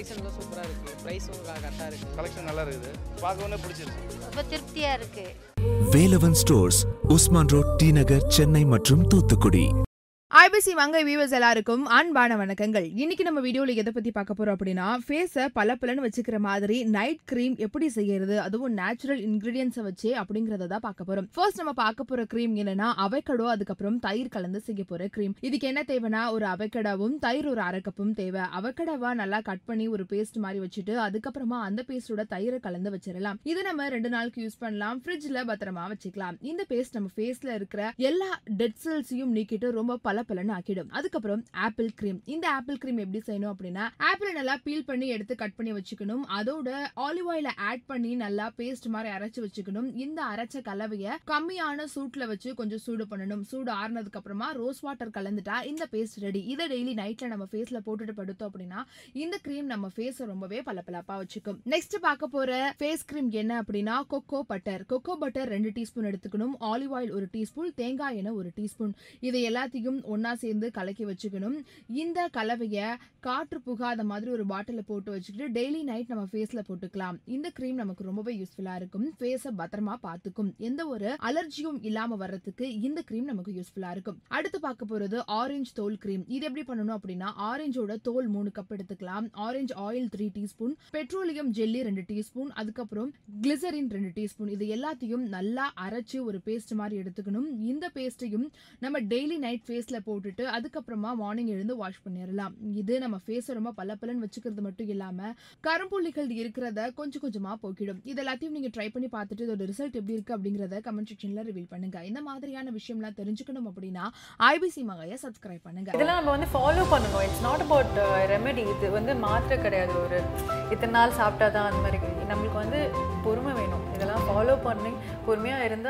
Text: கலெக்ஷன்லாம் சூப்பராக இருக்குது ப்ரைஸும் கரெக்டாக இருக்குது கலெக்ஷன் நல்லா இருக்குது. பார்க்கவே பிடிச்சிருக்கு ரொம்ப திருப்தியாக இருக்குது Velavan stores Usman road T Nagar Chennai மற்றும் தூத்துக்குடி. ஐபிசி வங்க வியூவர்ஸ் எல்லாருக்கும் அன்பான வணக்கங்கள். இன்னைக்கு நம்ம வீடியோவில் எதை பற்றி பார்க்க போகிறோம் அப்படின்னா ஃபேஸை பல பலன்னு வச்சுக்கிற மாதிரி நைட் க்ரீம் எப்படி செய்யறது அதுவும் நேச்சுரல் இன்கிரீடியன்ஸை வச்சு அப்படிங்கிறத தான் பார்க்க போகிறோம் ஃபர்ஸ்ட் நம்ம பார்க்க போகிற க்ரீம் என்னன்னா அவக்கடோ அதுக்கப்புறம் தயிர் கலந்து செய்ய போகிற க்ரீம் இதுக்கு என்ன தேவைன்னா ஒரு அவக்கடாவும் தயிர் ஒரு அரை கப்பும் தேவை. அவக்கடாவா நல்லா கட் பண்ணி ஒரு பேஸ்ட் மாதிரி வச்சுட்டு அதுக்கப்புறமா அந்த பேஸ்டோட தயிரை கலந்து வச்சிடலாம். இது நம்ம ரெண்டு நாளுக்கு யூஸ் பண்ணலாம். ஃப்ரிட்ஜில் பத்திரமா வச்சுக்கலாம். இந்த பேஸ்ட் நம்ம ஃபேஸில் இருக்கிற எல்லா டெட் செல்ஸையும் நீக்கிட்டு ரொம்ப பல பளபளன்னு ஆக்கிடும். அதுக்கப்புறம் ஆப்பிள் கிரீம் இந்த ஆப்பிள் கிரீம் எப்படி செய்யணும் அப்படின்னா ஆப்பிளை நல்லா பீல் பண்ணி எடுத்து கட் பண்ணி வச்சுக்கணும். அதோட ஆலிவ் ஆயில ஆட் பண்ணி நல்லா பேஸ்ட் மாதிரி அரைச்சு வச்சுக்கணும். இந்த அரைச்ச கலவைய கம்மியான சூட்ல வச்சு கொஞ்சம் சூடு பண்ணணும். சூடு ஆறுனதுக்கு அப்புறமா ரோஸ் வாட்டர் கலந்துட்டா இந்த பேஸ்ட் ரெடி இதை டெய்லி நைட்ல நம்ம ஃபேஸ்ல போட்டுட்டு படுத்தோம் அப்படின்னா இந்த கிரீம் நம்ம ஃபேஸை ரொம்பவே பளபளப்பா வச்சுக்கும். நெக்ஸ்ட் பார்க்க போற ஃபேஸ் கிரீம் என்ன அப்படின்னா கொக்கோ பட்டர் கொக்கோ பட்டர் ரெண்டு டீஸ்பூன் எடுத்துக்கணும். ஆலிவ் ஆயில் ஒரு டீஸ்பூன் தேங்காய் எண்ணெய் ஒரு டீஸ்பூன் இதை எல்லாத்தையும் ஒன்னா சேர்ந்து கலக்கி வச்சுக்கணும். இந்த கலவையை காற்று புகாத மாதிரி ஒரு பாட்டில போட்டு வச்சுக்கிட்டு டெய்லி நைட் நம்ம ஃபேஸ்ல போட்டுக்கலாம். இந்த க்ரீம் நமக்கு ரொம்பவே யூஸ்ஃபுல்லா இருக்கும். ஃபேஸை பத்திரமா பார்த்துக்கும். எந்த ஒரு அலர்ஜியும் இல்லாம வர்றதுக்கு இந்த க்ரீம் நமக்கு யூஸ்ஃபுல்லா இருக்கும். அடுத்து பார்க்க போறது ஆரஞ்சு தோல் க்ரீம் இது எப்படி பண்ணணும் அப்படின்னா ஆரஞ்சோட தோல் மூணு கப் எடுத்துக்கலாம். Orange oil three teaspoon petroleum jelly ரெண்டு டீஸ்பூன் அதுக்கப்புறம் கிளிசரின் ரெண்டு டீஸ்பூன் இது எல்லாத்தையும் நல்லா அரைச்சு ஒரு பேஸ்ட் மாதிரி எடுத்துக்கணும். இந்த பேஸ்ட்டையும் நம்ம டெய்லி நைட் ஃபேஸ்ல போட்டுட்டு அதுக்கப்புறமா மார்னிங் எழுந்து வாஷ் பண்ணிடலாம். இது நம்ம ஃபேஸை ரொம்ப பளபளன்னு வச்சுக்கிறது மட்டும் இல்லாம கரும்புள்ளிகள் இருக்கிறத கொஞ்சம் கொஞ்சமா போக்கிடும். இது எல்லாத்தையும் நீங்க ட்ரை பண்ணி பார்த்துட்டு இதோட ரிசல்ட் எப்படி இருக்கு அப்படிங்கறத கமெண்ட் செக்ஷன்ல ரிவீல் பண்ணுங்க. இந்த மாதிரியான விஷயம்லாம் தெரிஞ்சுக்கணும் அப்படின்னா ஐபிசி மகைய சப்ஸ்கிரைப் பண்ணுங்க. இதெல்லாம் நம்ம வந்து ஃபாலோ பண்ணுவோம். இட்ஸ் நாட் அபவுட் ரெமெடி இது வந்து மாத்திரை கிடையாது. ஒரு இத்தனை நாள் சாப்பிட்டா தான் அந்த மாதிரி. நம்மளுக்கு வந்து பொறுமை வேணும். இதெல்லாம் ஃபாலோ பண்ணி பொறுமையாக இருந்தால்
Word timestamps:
கலெக்ஷன்லாம் 0.00 0.36
சூப்பராக 0.36 0.66
இருக்குது 0.68 0.94
ப்ரைஸும் 1.04 1.40
கரெக்டாக 1.48 1.88
இருக்குது 1.90 2.14
கலெக்ஷன் 2.18 2.46
நல்லா 2.50 2.62
இருக்குது. 2.66 2.92
பார்க்கவே 3.22 3.58
பிடிச்சிருக்கு 3.64 4.22
ரொம்ப 4.26 4.42
திருப்தியாக 4.52 4.98
இருக்குது 4.98 5.88
Velavan 5.94 6.38
stores 6.42 6.80
Usman 7.16 7.52
road 7.54 7.70
T 7.82 7.88
Nagar 7.98 8.26
Chennai 8.36 8.64
மற்றும் 8.74 9.02
தூத்துக்குடி. 9.12 9.64
ஐபிசி 10.38 10.72
வங்க 10.78 10.98
வியூவர்ஸ் 11.06 11.32
எல்லாருக்கும் 11.36 11.84
அன்பான 11.96 12.34
வணக்கங்கள். 12.40 12.84
இன்னைக்கு 13.02 13.24
நம்ம 13.28 13.40
வீடியோவில் 13.46 13.78
எதை 13.80 13.92
பற்றி 13.94 14.10
பார்க்க 14.18 14.36
போகிறோம் 14.38 14.56
அப்படின்னா 14.56 14.84
ஃபேஸை 15.06 15.44
பல 15.56 15.74
பலன்னு 15.80 16.04
வச்சுக்கிற 16.04 16.38
மாதிரி 16.44 16.76
நைட் 16.96 17.22
க்ரீம் 17.30 17.56
எப்படி 17.66 17.86
செய்யறது 17.96 18.36
அதுவும் 18.44 18.74
நேச்சுரல் 18.80 19.22
இன்கிரீடியன்ஸை 19.28 19.82
வச்சு 19.86 20.10
அப்படிங்கிறத 20.20 20.68
தான் 20.72 20.84
பார்க்க 20.84 21.06
போகிறோம் 21.08 21.26
ஃபர்ஸ்ட் 21.36 21.60
நம்ம 21.62 21.72
பார்க்க 21.80 22.06
போகிற 22.10 22.26
க்ரீம் 22.34 22.54
என்னன்னா 22.64 22.90
அவக்கடோ 23.06 23.48
அதுக்கப்புறம் 23.54 23.96
தயிர் 24.06 24.30
கலந்து 24.36 24.60
செய்ய 24.68 24.84
போகிற 24.92 25.08
க்ரீம் 25.16 25.34
இதுக்கு 25.48 25.68
என்ன 25.72 25.84
தேவைன்னா 25.90 26.22
ஒரு 26.36 26.46
அவக்கடாவும் 26.52 27.16
தயிர் 27.26 27.48
ஒரு 27.54 27.62
அரை 27.68 27.80
கப்பும் 27.88 28.14
தேவை. 28.20 28.44
அவக்கடாவா 28.60 29.12
நல்லா 29.22 29.40
கட் 29.50 29.66
பண்ணி 29.72 29.88
ஒரு 29.96 30.06
பேஸ்ட் 30.14 30.38
மாதிரி 30.46 30.62
வச்சுட்டு 30.66 30.96
அதுக்கப்புறமா 31.08 31.60
அந்த 31.70 31.86
பேஸ்டோட 31.90 32.28
தயிரை 32.36 32.60
கலந்து 32.68 32.94
வச்சிடலாம். 32.96 33.40
இது 33.52 33.66
நம்ம 33.70 33.88
ரெண்டு 33.96 34.12
நாளுக்கு 34.14 34.46
யூஸ் 34.46 34.60
பண்ணலாம். 34.64 35.02
ஃப்ரிட்ஜில் 35.02 35.42
பத்திரமா 35.52 35.88
வச்சுக்கலாம். 35.94 36.38
இந்த 36.52 36.62
பேஸ்ட் 36.72 36.96
நம்ம 37.00 37.12
ஃபேஸில் 37.18 37.54
இருக்கிற 37.58 37.82
எல்லா 38.12 38.30
டெட் 38.62 38.80
செல்ஸையும் 38.86 39.36
நீக்கிட்டு 39.40 39.76
ரொம்ப 39.80 39.98
பல 40.08 40.18
பளபளன்னு 40.20 40.54
ஆக்கிடும். 40.56 40.90
அதுக்கப்புறம் 40.98 41.42
ஆப்பிள் 41.66 41.88
கிரீம் 42.00 42.18
இந்த 42.34 42.46
ஆப்பிள் 42.56 42.78
கிரீம் 42.82 43.00
எப்படி 43.04 43.20
செய்யணும் 43.26 43.52
அப்படின்னா 43.52 43.84
ஆப்பிளை 44.08 44.32
நல்லா 44.38 44.54
பீல் 44.66 44.86
பண்ணி 44.88 45.06
எடுத்து 45.14 45.34
கட் 45.42 45.54
பண்ணி 45.58 45.72
வச்சுக்கணும். 45.76 46.24
அதோட 46.38 46.68
ஆலிவ் 47.06 47.28
ஆயில 47.34 47.50
ஆட் 47.68 47.84
பண்ணி 47.90 48.10
நல்லா 48.24 48.46
பேஸ்ட் 48.58 48.88
மாதிரி 48.94 49.10
அரைச்சு 49.16 49.40
வச்சுக்கணும். 49.44 49.88
இந்த 50.04 50.20
அரைச்ச 50.32 50.62
கலவைய 50.68 51.16
கம்மியான 51.30 51.86
சூட்ல 51.94 52.26
வச்சு 52.32 52.48
கொஞ்சம் 52.60 52.82
சூடு 52.86 53.06
பண்ணணும். 53.12 53.42
சூடு 53.50 53.72
ஆறுனதுக்கு 53.80 54.18
அப்புறமா 54.20 54.48
ரோஸ் 54.60 54.82
வாட்டர் 54.86 55.14
கலந்துட்டா 55.18 55.56
இந்த 55.70 55.86
பேஸ்ட் 55.94 56.20
ரெடி 56.26 56.42
இதை 56.54 56.66
டெய்லி 56.74 56.94
நைட்ல 57.02 57.30
நம்ம 57.34 57.46
ஃபேஸ்ல 57.52 57.80
போட்டுட்டு 57.88 58.16
படுத்தோம் 58.20 58.50
அப்படின்னா 58.50 58.82
இந்த 59.24 59.38
கிரீம் 59.46 59.68
நம்ம 59.74 59.90
ஃபேஸை 59.96 60.26
ரொம்பவே 60.32 60.60
பளபளப்பா 60.68 61.16
வச்சுக்கும். 61.22 61.58
நெக்ஸ்ட் 61.74 61.96
பார்க்க 62.06 62.34
போற 62.36 62.60
ஃபேஸ் 62.80 63.06
கிரீம் 63.12 63.30
என்ன 63.42 63.52
அப்படின்னா 63.62 63.96
கொக்கோ 64.14 64.40
பட்டர் 64.52 64.84
கொக்கோ 64.92 65.16
பட்டர் 65.22 65.50
ரெண்டு 65.54 65.72
டீஸ்பூன் 65.78 66.08
எடுத்துக்கணும். 66.10 66.54
ஆலிவ் 66.72 66.94
ஆயில் 66.98 67.14
ஒரு 67.18 67.28
டீஸ்பூன் 67.34 67.70
தேங்காய் 67.80 68.18
எண்ணெய் 68.20 68.38
ஒரு 68.40 68.50
டீஸ்பூன் 68.58 68.92
இதை 69.28 69.40
எல்லாத்தையும் 69.50 69.98
ஒன்னா 70.14 70.32
சேர்ந்து 70.42 70.70
கலக்கி 70.78 71.04
வச்சுக்கணும். 71.10 71.56
இந்த 72.02 72.28
கலவையை 72.36 72.88
காற்று 73.26 73.60
புகாத 73.68 74.04
மாதிரி 74.10 74.30
ஒரு 74.36 74.44
பாட்டில 74.52 74.82
போட்டு 74.90 75.10
வச்சுக்கிட்டு 75.14 75.54
டெய்லி 75.58 75.82
நைட் 75.90 76.12
நம்ம 76.12 76.26
ஃபேஸ்ல 76.32 76.62
போட்டுக்கலாம். 76.68 77.18
இந்த 77.36 77.48
க்ரீம் 77.58 77.80
நமக்கு 77.82 78.08
ரொம்பவே 78.10 78.34
யூஸ்ஃபுல்லா 78.40 78.74
இருக்கும். 78.80 79.06
ஃபேஸை 79.18 79.52
பத்திரமா 79.60 79.94
பார்த்துக்கும். 80.06 80.50
எந்த 80.68 80.86
ஒரு 80.94 81.08
அலர்ஜியும் 81.30 81.78
இல்லாம 81.90 82.16
வர்றதுக்கு 82.22 82.66
இந்த 82.88 83.02
க்ரீம் 83.10 83.28
நமக்கு 83.32 83.54
யூஸ்ஃபுல்லா 83.58 83.90
இருக்கும். 83.90 84.18
அடுத்து 84.28 84.60
பார்க்க 84.60 84.90
போறது 84.92 85.18
ஆரஞ்சு 85.40 85.72
தோல் 85.80 85.98
க்ரீம் 86.04 86.24
இது 86.36 86.46
எப்படி 86.48 86.64
பண்ணணும் 86.70 86.96
அப்படின்னா 86.98 87.28
ஆரஞ்சோட 87.50 87.94
தோல் 88.08 88.28
மூணு 88.34 88.50
கப் 88.58 88.72
எடுத்துக்கலாம். 88.76 89.26
Orange 89.46 89.74
oil 89.86 90.08
three 90.14 90.28
teaspoon 90.38 90.74
petroleum 90.96 91.50
jelly 91.58 91.82
ரெண்டு 91.88 92.04
டீஸ்பூன் 92.10 92.50
அதுக்கப்புறம் 92.62 93.10
கிளிசரின் 93.42 93.90
ரெண்டு 93.96 94.12
டீஸ்பூன் 94.18 94.50
இது 94.56 94.66
எல்லாத்தையும் 94.76 95.24
நல்லா 95.36 95.66
அரைச்சு 95.86 96.18
ஒரு 96.28 96.40
பேஸ்ட் 96.46 96.74
மாதிரி 96.80 97.00
எடுத்துக்கணும். 97.02 97.48
இந்த 97.72 97.90
பேஸ்ட்டையும் 97.94 98.46
நம்ம 98.84 99.00
டெய்லி 99.12 99.38
நைட் 99.46 99.66
ஃபேஸ்ல 99.68 99.99
போட்டுட்டு 100.08 100.44
அதுக்கப்புறமா 100.56 101.10
மார்னிங் 101.22 101.50
எழுந்து 101.54 101.74
வாஷ் 101.82 102.00
பண்ணிடலாம். 102.04 102.54
இது 102.82 102.94
நம்ம 103.04 103.16
ஃபேஸை 103.24 103.54
ரொம்ப 103.58 103.72
பளபளன்னு 103.80 104.24
வச்சுக்கிறது 104.26 104.64
மட்டும் 104.66 104.90
இல்லாம 104.94 105.30
கரும்புள்ளிகள் 105.68 106.30
இருக்கிறத 106.40 106.88
கொஞ்சம் 107.00 107.24
கொஞ்சமா 107.24 107.54
போக்கிடும். 107.64 108.00
இது 108.12 108.22
எல்லாத்தையும் 108.24 108.56
நீங்க 108.58 108.70
ட்ரை 108.76 108.88
பண்ணி 108.94 109.10
பார்த்துட்டு 109.16 109.46
இதோட 109.46 109.68
ரிசல்ட் 109.72 109.98
எப்படி 110.00 110.16
இருக்கு 110.18 110.36
அப்படிங்கறத 110.38 110.80
கமெண்ட் 110.88 111.10
செக்ஷன்ல 111.12 111.46
ரிவீல் 111.50 111.70
பண்ணுங்க. 111.74 112.04
இந்த 112.10 112.22
மாதிரியான 112.28 112.74
விஷயம்லாம் 112.78 113.18
தெரிஞ்சுக்கணும் 113.20 113.68
அப்படின்னா 113.72 114.06
ஐபிசி 114.52 114.84
மகைய 114.92 115.18
சப்ஸ்கிரைப் 115.24 115.66
பண்ணுங்க. 115.68 115.90
இதெல்லாம் 115.96 116.20
நம்ம 116.20 116.34
வந்து 116.36 116.50
ஃபாலோ 116.54 116.84
பண்ணுவோம். 116.94 117.24
இட்ஸ் 117.28 117.44
நாட் 117.48 117.64
அபவுட் 117.66 117.96
ரெமெடி 118.34 118.64
இது 118.74 118.90
வந்து 118.98 119.14
மாத்திரை 119.26 119.58
கிடையாது. 119.66 119.94
ஒரு 120.04 120.20
இத்தனை 120.74 120.92
நாள் 120.98 121.18
சாப்பிட்டா 121.20 121.48
தான் 121.58 121.68
அந்த 121.70 121.82
மாதிரி. 121.84 121.98
நம்மளுக்கு 122.30 122.58
வந்து 122.64 122.80
பொறுமை 123.24 123.52
வேணும். 123.56 123.84
இதெல்லாம் 123.94 124.24
ஃபாலோ 124.26 124.54
பண்ணி 124.66 124.90
பொறுமையாக 125.26 125.64
இருந்தால் 125.68 125.88